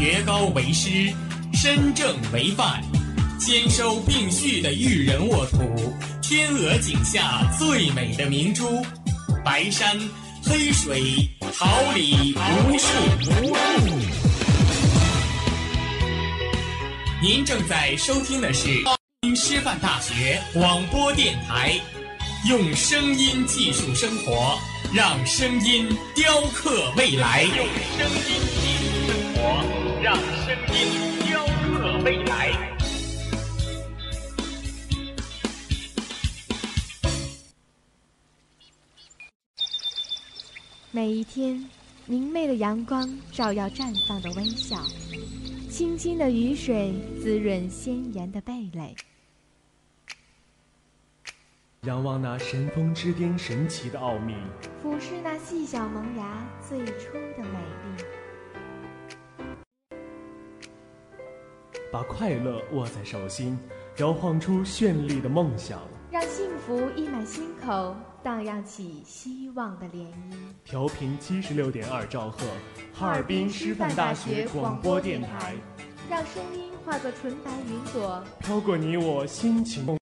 [0.00, 1.12] 学高为师，
[1.52, 2.82] 身正为范，
[3.38, 8.82] 兼收并蓄的育人沃土，天鹅颈下最美的明珠，
[9.44, 10.00] 白山
[10.42, 12.88] 黑水，桃李无数
[13.42, 13.98] 无数。
[17.20, 18.70] 您正在收听的是
[19.36, 21.78] 师范大学广播电台，
[22.48, 24.58] 用声音技术生活，
[24.94, 27.42] 让声音雕刻未来。
[27.42, 27.66] 用
[27.98, 32.52] 声音技术生活，让声音雕刻未来。
[40.90, 41.68] 每一天，
[42.06, 44.82] 明媚的阳光照耀绽放的微笑，
[45.70, 48.96] 清清的雨水滋润鲜艳的蓓蕾。
[51.82, 54.34] 仰望那神峰之巅神奇的奥秘，
[54.82, 57.58] 俯视那细小萌芽最初的美
[57.98, 58.04] 丽。
[61.92, 63.58] 把快乐握在手心，
[63.96, 70.36] 摇晃出绚丽的梦想，让幸福溢满心口，荡漾起希望的涟漪。
[70.64, 72.46] 调频七十六点二兆赫，
[72.94, 75.56] 哈尔滨师范大学广播电台，
[76.08, 79.98] 让声音化作纯白云朵，飘过你我心情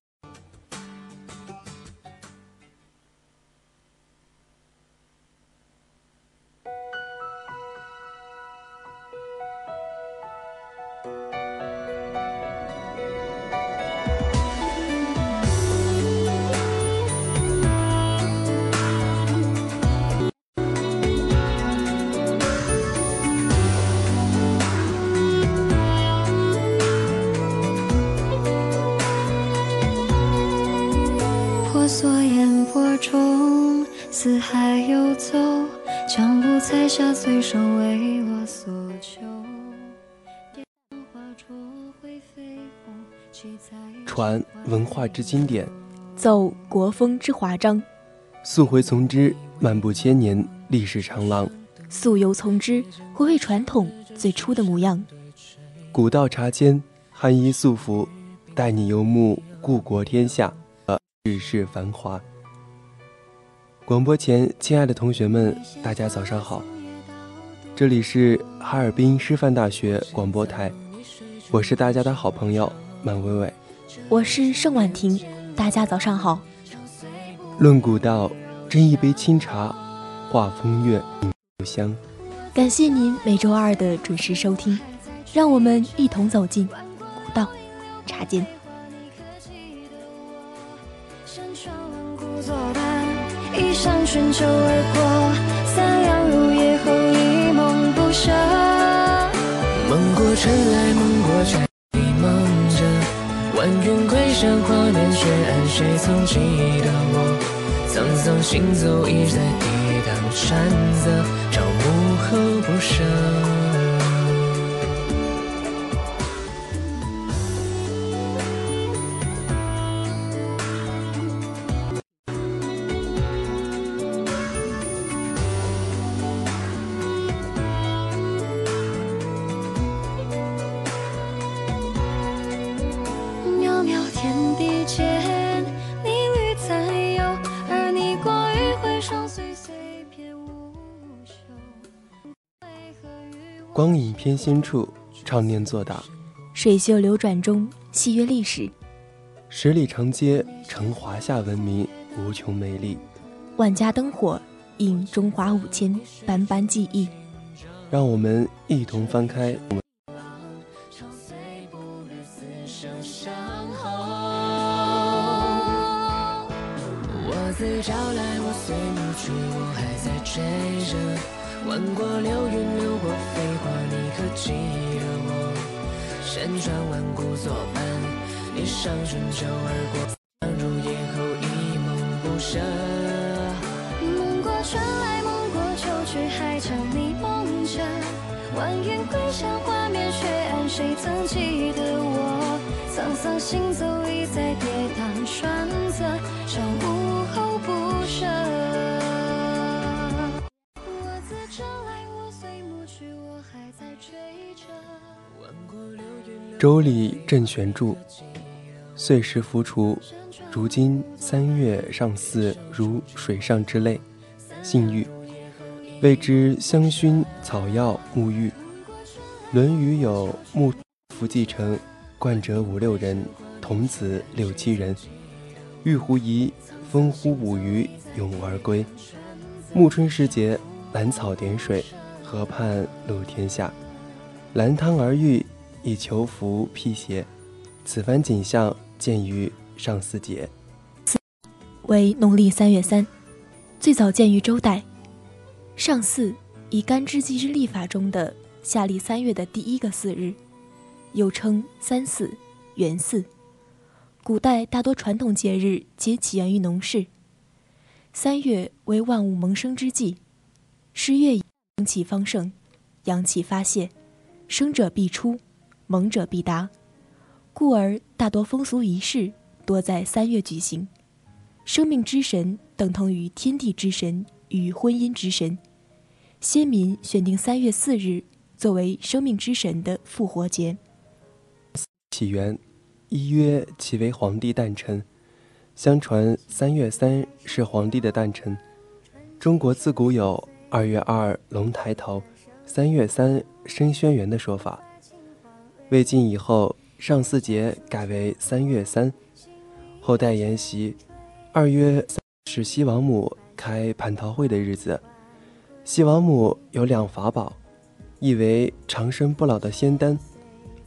[37.21, 39.21] 随手为我所求。
[44.07, 45.67] 传文化之经典，
[46.15, 47.83] 奏国风之华章，
[48.45, 51.45] 溯回从之，漫步千年历史长廊；
[51.89, 55.05] 溯游从之，回味传统最初的模样。
[55.91, 56.81] 古道茶间，
[57.11, 58.09] 寒衣素服，
[58.55, 60.53] 带你游目故国天下。
[61.25, 62.21] 世事繁华。
[63.85, 66.63] 广播前，亲爱的同学们，大家早上好，
[67.79, 70.69] 这里是哈尔滨师范大学广播台，
[71.49, 72.73] 我是大家的好朋友
[73.05, 73.55] 满伟伟，
[74.09, 75.17] 我是盛婉婷，
[75.55, 76.41] 大家早上好。
[77.61, 78.29] 论古道，
[78.69, 79.73] 斟一杯清茶，
[80.29, 81.31] 话风月，饮
[81.61, 81.97] 酒香。
[82.53, 84.77] 感谢您每周二的准时收听，
[85.33, 87.47] 让我们一同走进古道
[88.05, 88.45] 茶间。
[93.57, 97.18] 一向春秋而过，三两入夜后。
[99.89, 101.57] 梦过春来梦过却
[101.99, 102.23] 已梦
[102.77, 102.85] 着，
[103.57, 106.35] 万云归山花眠雪岸，谁曾记
[106.81, 107.17] 得我？
[107.89, 109.67] 沧桑行走一再抵
[110.07, 110.69] 挡山
[111.03, 113.03] 泽，朝暮后不舍。
[143.79, 144.89] 光影偏心处，
[145.25, 146.03] 常念作答；
[146.53, 148.69] 水袖流转中，戏约历史。
[149.49, 151.87] 十里长街，承华夏文明
[152.19, 152.99] 无穷美丽。
[153.57, 154.43] 万家灯火，
[154.79, 155.97] 映中华五千
[156.27, 157.09] 斑斑记忆。
[157.89, 159.57] 让我们一同翻开。
[167.31, 170.43] 我自朝来，我随暮去，我还在追
[170.85, 171.38] 着。
[171.67, 175.31] 挽过流云，流过飞花，你可记得我？
[176.23, 177.83] 山川万古作伴，
[178.57, 179.97] 一上春秋而过，
[180.47, 181.45] 入夜后一
[181.79, 181.89] 梦
[182.23, 182.59] 不舍。
[184.01, 187.83] 梦过春来，梦过秋去，还将你梦着。
[188.57, 192.59] 晚云归乡，画面雪暗，谁曾记得我？
[192.95, 194.55] 沧桑行走，已在
[206.59, 207.97] 周礼正玄注：
[208.97, 209.97] 岁时浮除，
[210.51, 214.01] 如今三月上巳，如水上之泪，
[214.61, 215.07] 性欲，
[216.03, 218.51] 谓之香薰草药沐浴。
[219.53, 220.73] 论语》有木
[221.15, 221.79] 夫继承，
[222.19, 223.25] 冠者五六人，
[223.61, 224.97] 童子六七人。
[225.85, 226.53] 玉狐疑，
[226.91, 228.85] 风呼舞鱼，咏而归。
[229.73, 230.59] 暮春时节，
[230.93, 231.85] 兰草点水，
[232.25, 233.73] 河畔露天下。
[234.55, 235.47] 兰汤而浴，
[235.83, 237.27] 以求福辟邪。
[237.85, 240.49] 此番景象见于上巳节，
[241.85, 243.07] 为农历三月三，
[243.81, 244.85] 最早见于周代。
[245.75, 246.35] 上巳，
[246.69, 250.35] 以干支纪日历法中的夏历三月的第一个巳日，
[251.15, 252.31] 又称三巳、
[252.75, 253.25] 元巳。
[254.23, 257.07] 古代大多传统节日皆起源于农事。
[258.13, 260.17] 三月为万物萌生之际，
[260.93, 262.53] 十月阳气方盛，
[263.05, 263.89] 阳气发泄，
[264.49, 265.39] 生者必出，
[265.89, 266.71] 萌者必达，
[267.53, 269.33] 故而大多风俗仪式
[269.67, 270.87] 多在三月举行。
[271.65, 275.59] 生命之神等同于天地之神与婚姻之神，
[276.41, 278.23] 先民选定三月四日
[278.57, 280.77] 作为生命之神的复活节。
[282.11, 282.59] 起源，
[283.09, 285.03] 一曰其为皇帝诞辰。
[285.75, 288.57] 相传三月三是皇帝的诞辰。
[289.39, 292.23] 中国自古有“二月二龙抬头，
[292.67, 294.83] 三月三升轩辕”的说法。
[295.91, 299.11] 魏晋以后，上巳节改为三月三。
[300.03, 300.95] 后代沿袭，
[301.51, 302.07] 二月
[302.45, 305.01] 是西王母开蟠桃会的日子。
[305.85, 307.55] 西王母有两法宝，
[308.21, 310.19] 一为长生不老的仙丹，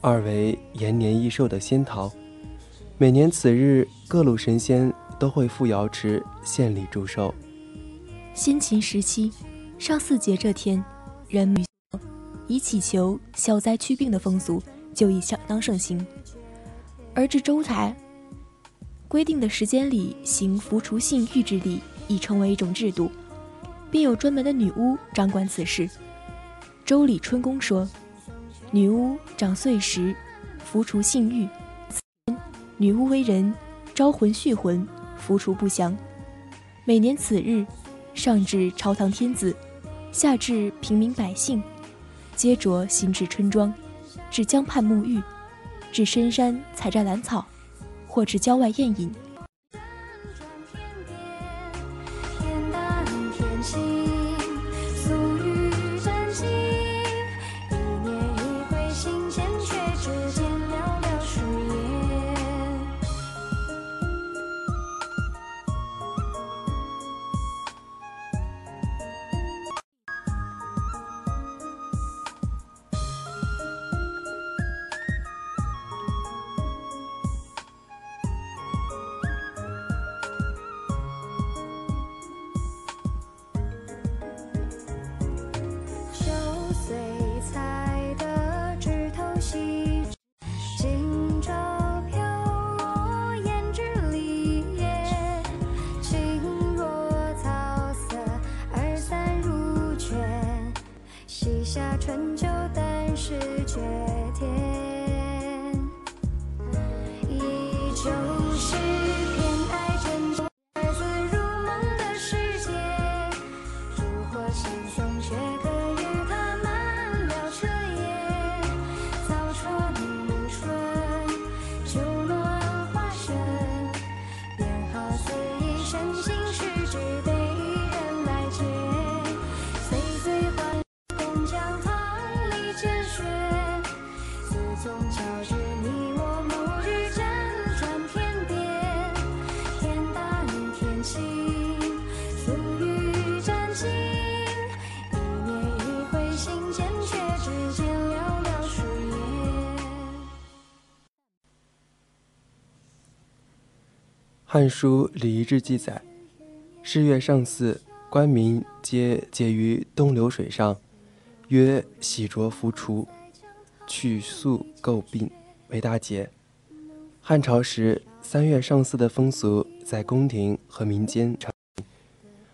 [0.02, 2.12] 二为延年益寿的仙桃。
[3.00, 7.34] 每年此日，各路神仙都会赴瑶池献礼祝寿。
[8.36, 9.32] 先秦时期，
[9.80, 10.84] 上巳节这天，
[11.28, 11.66] 人们
[12.46, 14.62] 以祈求消灾祛病的风俗
[14.94, 16.06] 就已相当盛行。
[17.14, 17.96] 而至周台，
[19.08, 23.12] 规定的时间里行扶除性欲之礼已成为一种制度，
[23.90, 25.88] 并有专门的女巫掌管此事。
[26.86, 27.90] 《周礼春宫》说
[28.72, 30.16] ：“女巫掌岁时，
[30.64, 31.48] 扶除性欲。”
[32.78, 33.54] 女巫为人，
[33.94, 34.88] 招魂续魂，
[35.18, 35.96] 扶除不祥。
[36.86, 37.66] 每年此日，
[38.14, 39.56] 上至朝堂天子，
[40.12, 41.62] 下至平民百姓，
[42.36, 43.74] 皆着新至春装，
[44.32, 45.22] 至江畔沐浴，
[45.92, 47.46] 至深山采摘兰草，
[48.08, 49.12] 或至郊外宴饮。
[154.54, 156.02] 《汉书·礼仪志》记载：
[156.84, 157.80] 是月上巳，
[158.10, 160.78] 官民皆结于东流水上，
[161.48, 163.08] 曰洗濯服除，
[163.88, 165.32] 去宿垢病，
[165.70, 166.30] 为大节。
[167.22, 171.50] 汉朝时，三月上巳的风俗在宫廷和民间常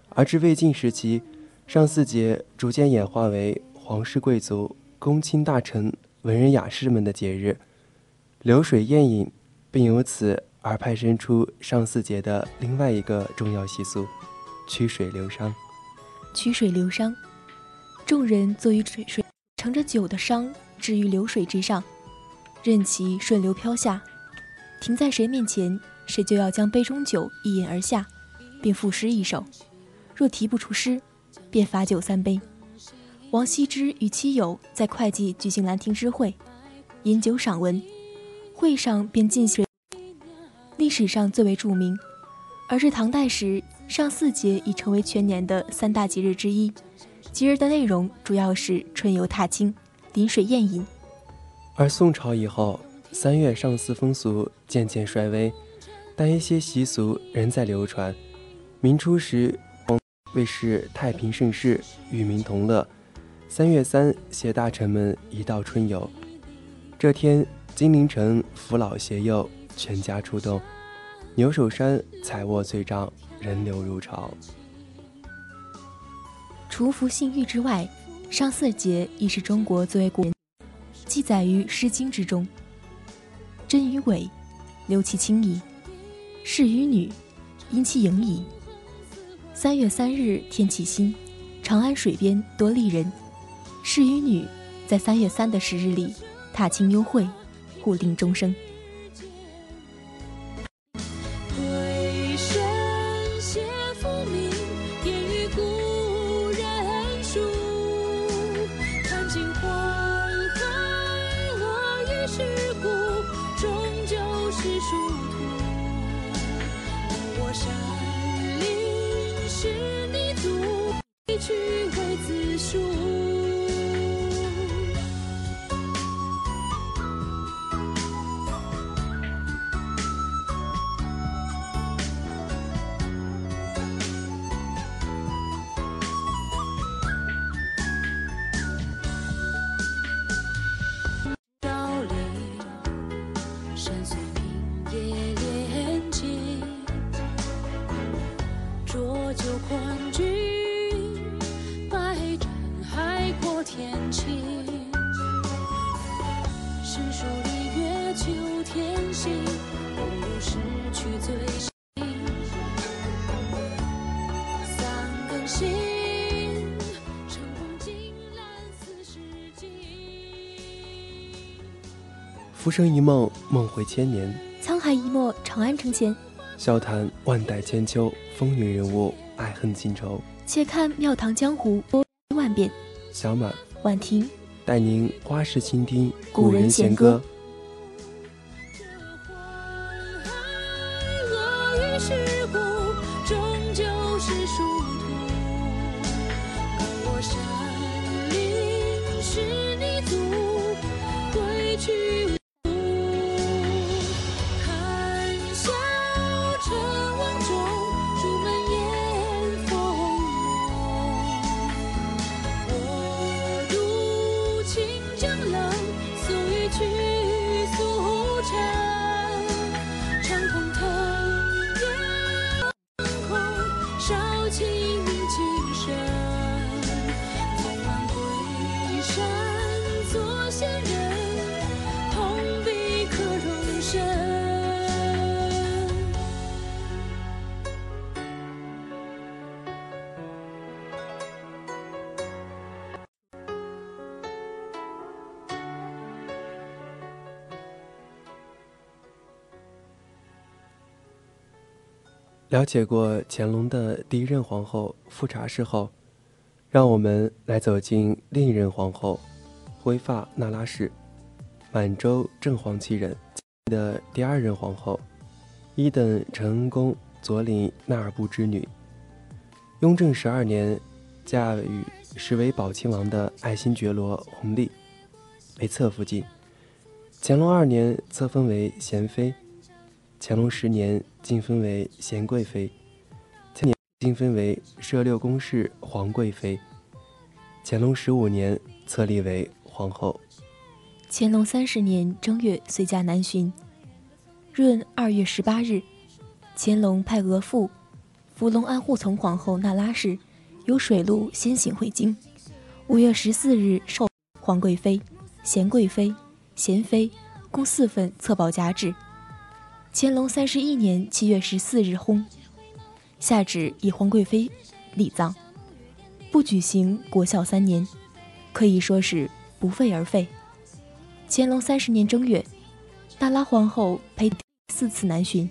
[0.09, 1.23] 而至魏晋时期，
[1.65, 7.57] 上巳节逐渐演化为皇室贵族、公卿大臣、文人雅士们的节日，
[8.43, 9.31] 流水宴饮，
[9.71, 10.43] 并由此。
[10.61, 14.05] 而派生出上巳节的另外一个重要习俗——
[14.67, 15.53] 曲水流觞。
[16.33, 17.15] 曲水流觞，
[18.05, 19.23] 众人坐于水水
[19.57, 21.83] 盛着酒的觞置于流水之上，
[22.63, 24.01] 任其顺流飘下，
[24.81, 28.05] 停在谁面前，谁就要将杯中酒一饮而下，
[28.61, 29.43] 并赋诗一首。
[30.15, 31.01] 若题不出诗，
[31.49, 32.39] 便罚酒三杯。
[33.31, 36.33] 王羲之与妻友在会稽举行兰亭之会，
[37.03, 37.81] 饮酒赏文，
[38.53, 39.65] 会上便进行
[40.87, 41.99] 历史上最为著名。
[42.69, 46.71] 而至唐代时，上巳节已成为全年的三大节日之一。
[47.33, 49.75] 节日的内容主要是春游踏青、
[50.13, 50.87] 临水宴饮。
[51.75, 52.79] 而宋朝以后，
[53.11, 55.51] 三月上巳风俗渐渐衰微，
[56.15, 58.15] 但一些习俗仍在流传。
[58.79, 59.59] 明初时，
[60.35, 62.87] 为是太平盛世，与民同乐，
[63.49, 66.09] 三月三携大臣们一道春游。
[66.97, 70.61] 这天，金陵城扶老携幼，全家出动。
[71.37, 74.33] 牛首山彩卧翠帐，人流如潮。
[76.67, 77.87] 除服性欲之外，
[78.31, 80.31] 上巳节亦是中国最为古，
[81.05, 82.47] 记载于《诗经》之中。
[83.67, 84.27] 真与伪，
[84.87, 85.61] 留其清矣；
[86.43, 87.07] 士与女，
[87.69, 88.43] 因其盈矣。
[89.53, 91.13] 三月三日天气新，
[91.61, 93.11] 长安水边多丽人。
[93.83, 94.43] 士与女
[94.87, 96.15] 在三月三的时日里
[96.51, 97.27] 踏青幽会，
[97.83, 98.55] 互定终生。
[172.67, 174.29] 浮生一梦，梦回千年；
[174.61, 176.13] 沧海一墨，长安城前。
[176.57, 180.19] 笑谈万代千秋，风云人物，爱恨情仇。
[180.45, 181.81] 且看庙堂江湖，
[182.35, 182.69] 万变。
[183.13, 184.29] 小满，婉婷，
[184.65, 187.21] 带您花式倾听古人弦歌。
[252.49, 255.89] 了解过乾隆的第一任皇后富察氏后，
[256.69, 259.19] 让我们来走进另一任皇后
[259.81, 260.89] 辉发那拉氏，
[261.73, 263.13] 满洲正黄旗人
[263.65, 264.97] 的第二任皇后，
[265.75, 268.65] 一等承恩宫左领纳尔部之女。
[269.81, 270.79] 雍正十二年，
[271.25, 271.83] 嫁与
[272.15, 274.71] 时为宝亲王的爱新觉罗弘历
[275.59, 276.23] 为侧福晋。
[277.21, 279.33] 乾隆二年册封为贤妃。
[280.19, 282.69] 乾隆十年晋封为贤贵妃，
[283.53, 286.59] 次年晋封为摄六宫侍皇贵妃。
[287.63, 290.19] 乾隆十五年册立为皇后。
[291.09, 293.53] 乾隆三十年正月随驾南巡，
[294.55, 295.81] 闰二月十八日，
[296.57, 297.69] 乾隆派额驸
[298.35, 300.17] 福隆安护从皇后那拉氏
[300.65, 302.15] 由水路先行回京。
[302.87, 304.09] 五月十四日授
[304.41, 304.99] 皇贵妃、
[305.43, 306.13] 贤贵妃、
[306.55, 307.09] 贤妃
[307.51, 308.93] 共四份册宝夹旨。
[309.99, 312.23] 乾隆三十一年七月十四日薨，
[313.19, 314.47] 下旨以皇贵妃
[314.93, 315.33] 礼葬，
[316.29, 317.87] 不举行国孝三年，
[318.53, 319.27] 可以说是
[319.57, 320.27] 不废而废。
[321.27, 322.45] 乾隆三十年正月，
[323.17, 324.31] 那拉皇后陪
[324.71, 325.49] 四次南巡，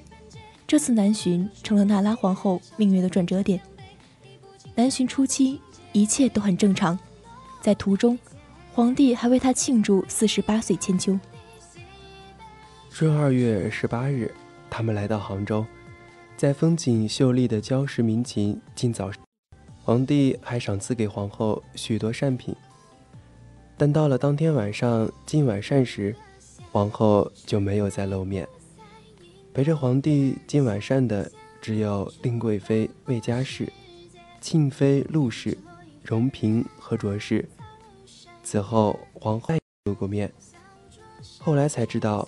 [0.65, 3.61] 这次南巡成了那拉皇后命运的转折点。
[4.77, 5.61] 南巡初期，
[5.91, 6.97] 一切都很正常，
[7.61, 8.17] 在途中，
[8.73, 11.19] 皇帝还为她庆祝四十八岁千秋。
[12.99, 14.33] 闰二月十八日，
[14.71, 15.67] 他们来到杭州，
[16.35, 19.11] 在风景秀丽的礁石民情尽早。
[19.83, 22.57] 皇帝还赏赐给皇后许多善品，
[23.77, 26.17] 但到了当天晚上进晚膳时，
[26.73, 28.49] 皇后就没有再露面。
[29.53, 33.71] 陪着皇帝进晚膳的只有令贵妃魏佳氏、
[34.41, 35.59] 庆妃陆氏、
[36.03, 37.47] 荣嫔和卓氏。
[38.43, 40.33] 此后，皇后露过面。
[41.39, 42.27] 后来才知道，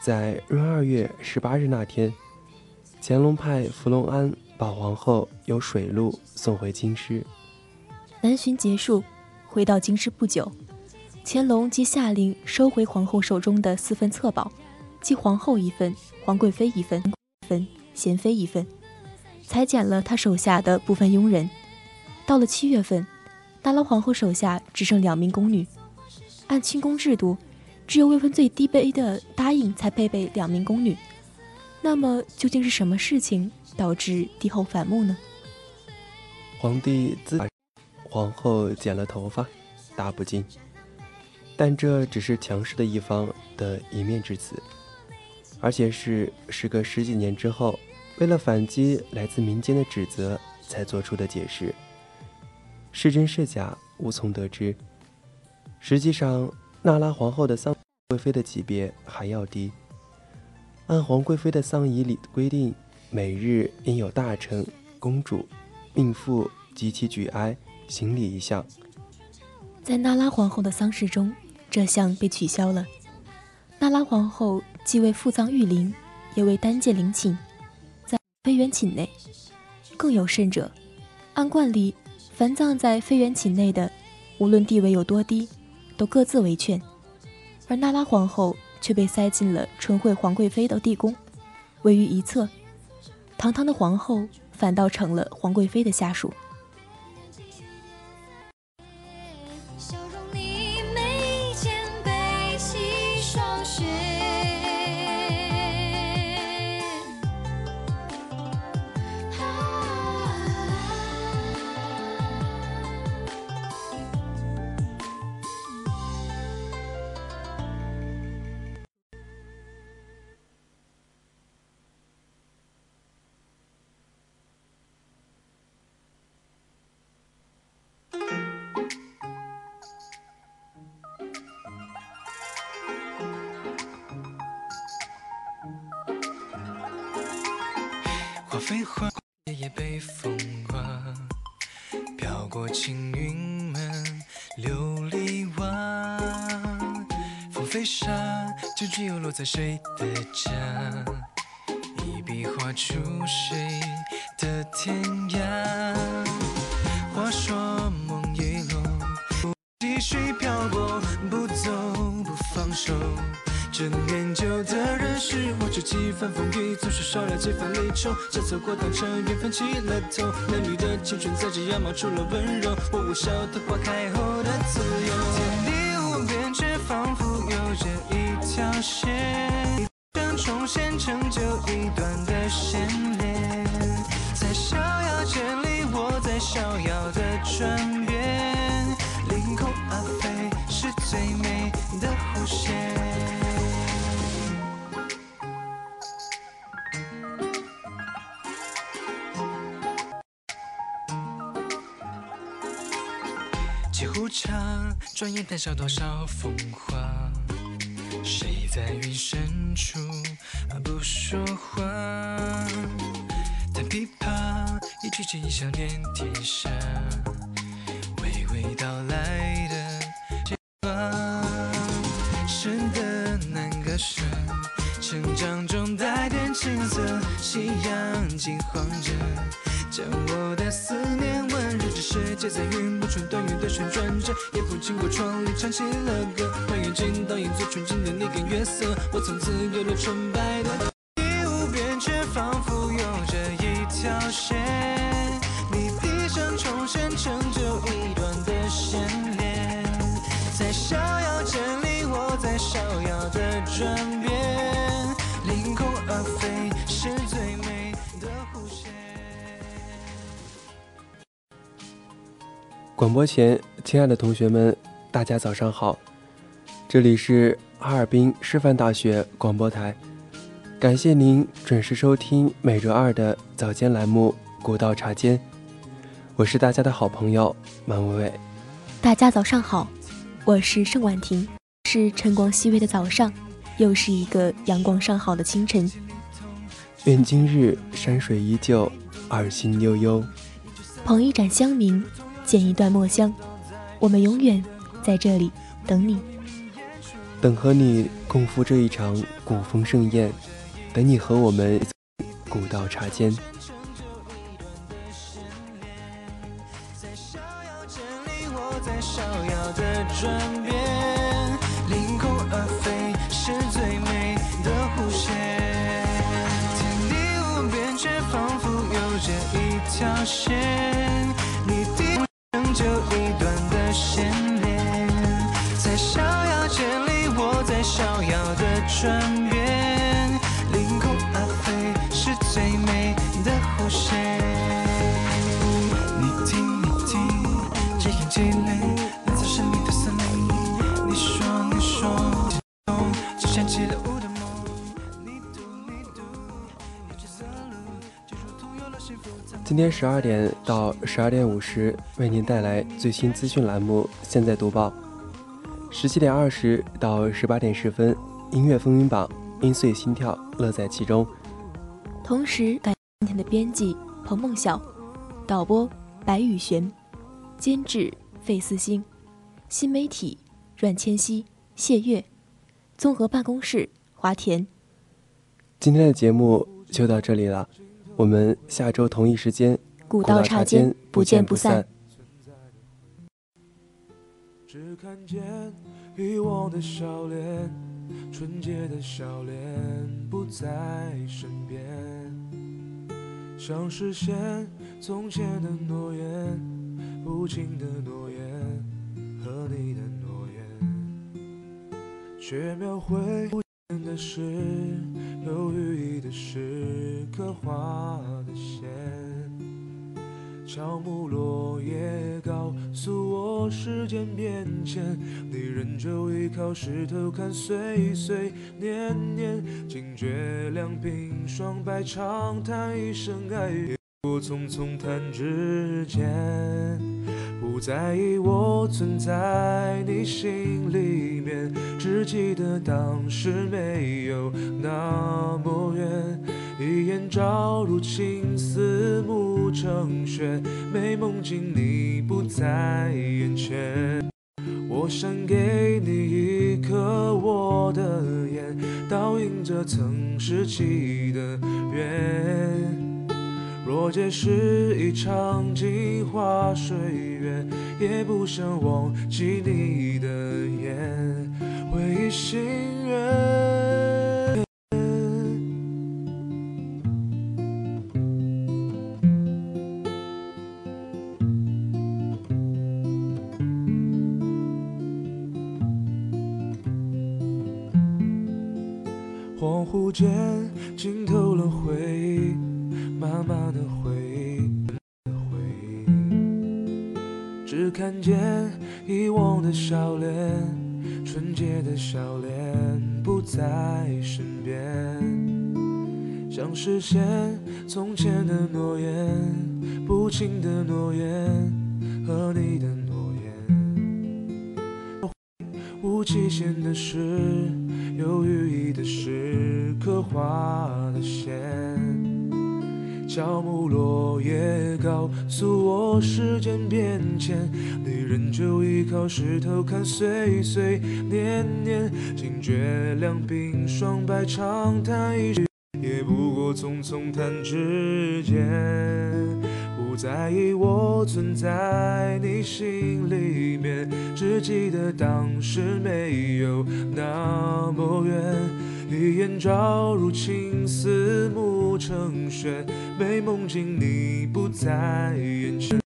[0.00, 2.12] 在闰二月十八日那天，
[3.02, 7.24] 乾隆派福隆安把皇后由水路送回京师。
[8.20, 9.02] 南巡结束，
[9.46, 10.50] 回到京师不久，
[11.24, 14.50] 乾隆即下令收回皇后手中的四份册宝，
[15.00, 17.02] 即皇后一份、皇贵妃一份、
[17.46, 18.66] 分贤妃一份，
[19.44, 21.48] 裁减了他手下的部分佣人。
[22.26, 23.06] 到了七月份。
[23.60, 25.66] 纳拉皇后手下只剩两名宫女，
[26.46, 27.36] 按清宫制度，
[27.88, 30.94] 只有位分最低卑的答应才配备两名宫女。
[31.80, 35.16] 那么究竟是什么事情导致帝后反目呢？
[36.58, 37.40] 皇帝自
[38.10, 39.46] 皇后剪了头发，
[39.96, 40.44] 大不敬。
[41.56, 44.62] 但这只是强势的一方的一面之词，
[45.58, 47.78] 而且是时隔十几年之后，
[48.18, 51.74] 为了反击来自民间的指责才做出的解释。
[52.92, 54.76] 是真是假，无从得知。
[55.80, 57.74] 实际上，娜拉皇后的丧
[58.08, 59.70] 贵妃的级别还要低。
[60.86, 62.74] 按皇贵妃的丧仪里规定，
[63.10, 64.66] 每日应有大臣、
[64.98, 65.46] 公主、
[65.92, 67.56] 命妇及其举哀
[67.88, 68.64] 行礼一项。
[69.82, 71.34] 在娜拉皇后的丧事中，
[71.70, 72.86] 这项被取消了。
[73.78, 75.92] 娜拉皇后既为父葬御陵，
[76.34, 77.36] 也为单建陵寝，
[78.06, 79.08] 在妃园寝内。
[79.96, 80.70] 更有甚者，
[81.34, 81.94] 按惯例。
[82.32, 83.90] 凡葬在妃园寝内的，
[84.38, 85.48] 无论地位有多低，
[85.98, 86.80] 都各自为劝；
[87.66, 91.14] 而娜拉皇后却被塞进了纯惠皇贵妃的地宫，
[91.82, 92.48] 位于一侧。
[93.36, 96.32] 堂堂的皇后，反倒成了皇贵妃的下属。
[139.48, 140.36] 夜夜被风
[140.68, 140.78] 刮，
[142.18, 144.22] 飘过青云门
[144.58, 146.18] 琉璃瓦。
[147.50, 148.06] 风飞沙，
[148.76, 150.52] 就只有落在谁的家？
[152.04, 153.80] 一笔画出谁
[154.36, 155.40] 的天涯？
[157.14, 158.82] 话说梦已落，
[159.80, 161.70] 继续飘过，不走
[162.22, 162.92] 不放手。
[163.72, 164.17] 真念旧的人是我，这几
[166.18, 168.10] 番风雨总是少了几分离愁。
[168.28, 172.76] 将错过当成缘分起了头，男女的青春在这样冒出了温柔。
[172.92, 175.14] 我无晓得花开后的自由。
[175.36, 175.70] 天地
[176.02, 179.06] 无边，却仿佛有着一条线，
[179.78, 183.64] 一重现成就一段的牵连。
[184.34, 188.86] 在逍遥千里，我在逍遥的转变，
[189.28, 193.17] 凌空而飞是最美的弧线。
[205.18, 206.96] 转眼谈笑多少风华，
[208.22, 209.98] 谁在云深处
[210.84, 211.82] 不说话？
[213.74, 216.70] 弹琵琶，一曲情意想念天下，
[218.18, 219.67] 娓娓道来
[232.48, 234.32] 在云不穿断云的旋转着。
[234.54, 240.97] 夜风经过窗里唱起了歌，换眼睛倒映最纯净的那个月色，我从此有了纯白的。
[262.98, 263.56] 广播前。
[263.84, 264.76] 亲爱的同学们，
[265.12, 265.96] 大家早上好！
[266.88, 269.94] 这里是哈尔滨师范大学广播台，
[270.80, 274.34] 感谢您准时收听每周二的早间栏目
[274.64, 275.38] 《古道茶间》，
[276.34, 277.54] 我是大家的好朋友
[277.86, 278.32] 马伟伟。
[279.00, 279.86] 大家早上好，
[280.44, 281.46] 我是盛婉婷。
[281.88, 283.32] 是晨光熹微的早上，
[283.76, 285.88] 又是一个阳光尚好的清晨。
[287.04, 288.90] 愿今日山水依旧，
[289.28, 290.20] 二心悠悠。
[291.04, 292.02] 捧一盏香茗，
[292.48, 293.30] 剪一段墨香，
[293.98, 294.64] 我们永远
[295.02, 295.52] 在这里
[295.86, 296.18] 等你，
[297.42, 300.32] 等和你共赴这一场古风盛宴，
[300.94, 301.78] 等你和我们
[302.48, 303.30] 古道茶间。
[322.78, 323.57] 这一段
[349.78, 354.90] 天十二点到十二点五十，为您带来最新资讯栏目《现在读报》。
[355.88, 358.16] 十七点二十到十八点十分，
[358.50, 361.24] 音乐风云榜，音碎心跳，乐在其中。
[362.24, 364.82] 同时，感今天的编辑彭梦晓，
[365.46, 365.88] 导播
[366.24, 366.90] 白宇璇，
[367.56, 369.04] 监制费思星，
[369.68, 370.36] 新媒体
[370.76, 371.44] 阮千玺、
[371.76, 372.24] 谢月，
[372.96, 374.66] 综合办公室华田。
[375.78, 377.68] 今天的节目就到这里了。
[378.18, 379.78] 我们下周同一时间，
[380.08, 381.86] 古道茶间不见不散。
[384.66, 385.40] 只看见
[386.16, 387.72] 遗忘的笑脸，
[388.32, 389.54] 纯洁的笑脸
[390.28, 390.66] 不在
[391.28, 391.80] 身边，
[393.56, 394.36] 想实现
[395.00, 396.60] 从前的诺言，
[397.22, 398.38] 不尽的诺言
[399.44, 401.40] 和你的诺言，
[402.40, 403.16] 却描绘。
[404.04, 404.42] 的是
[405.46, 406.67] 有寓意的是
[407.48, 408.86] 刻画的线，
[410.66, 415.18] 乔木落叶告诉我时间变迁，
[415.50, 423.72] 你仍旧依靠石头看岁岁年年，惊觉两鬓霜白长叹一声爱，
[424.24, 427.00] 过匆匆弹指间。
[427.60, 434.50] 不在意我存在你心里面，只记得当时没有
[434.82, 436.42] 那么远。
[436.80, 440.62] 一眼照入青丝暮成雪，
[440.92, 444.24] 美梦境你不在眼前。
[444.88, 451.58] 我想给你一颗我的眼，倒映着曾拾起的
[451.92, 452.96] 缘。
[453.84, 457.66] 若皆是一场镜花水月，
[457.98, 460.28] 也不想忘记你的
[460.80, 461.52] 眼，
[461.90, 462.60] 回忆心
[463.08, 463.67] 愿。
[489.88, 490.28] 笑脸，
[491.24, 493.58] 纯洁的笑脸不在
[494.20, 494.76] 身边，
[496.50, 497.26] 想实现
[497.88, 499.34] 从前的诺言，
[500.06, 501.72] 不轻的诺言
[502.26, 503.32] 和你的诺
[505.22, 505.32] 言，
[506.02, 507.72] 无期限的事，
[508.18, 512.37] 有寓意的事，刻画的线。
[513.28, 517.70] 乔木落叶告诉我时间变迁，
[518.02, 525.66] 你仍旧依靠石头看岁岁年年，惊觉两鬓霜白长叹一句，
[526.00, 528.66] 也不过匆匆弹指间。
[529.98, 536.82] 不在意我存在你心里面，只记得当时没有
[537.14, 538.34] 那么远。
[539.10, 542.84] 一眼照入青丝暮成雪，
[543.18, 545.98] 美梦境你不在眼前。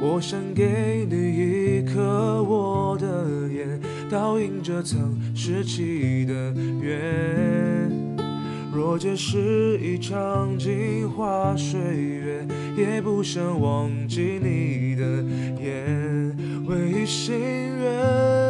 [0.00, 1.14] 我想给你
[1.76, 3.78] 一颗我的眼，
[4.10, 7.90] 倒映着曾拾起的缘。
[8.72, 12.46] 若这是一场镜花水月，
[12.78, 15.04] 也不想忘记你的
[15.62, 16.34] 眼。
[16.66, 18.49] 唯一心愿。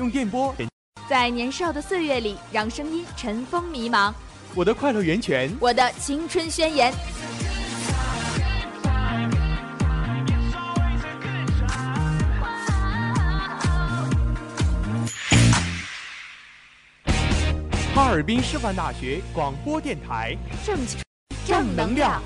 [0.00, 0.54] 用电波。
[1.06, 4.12] 在年少的岁月里，让声音尘封迷茫。
[4.54, 6.90] 我的快乐源泉，我的青春宣言。
[17.94, 20.34] 哈尔滨师范大学广播电台，
[20.64, 20.78] 正
[21.44, 22.22] 正能量。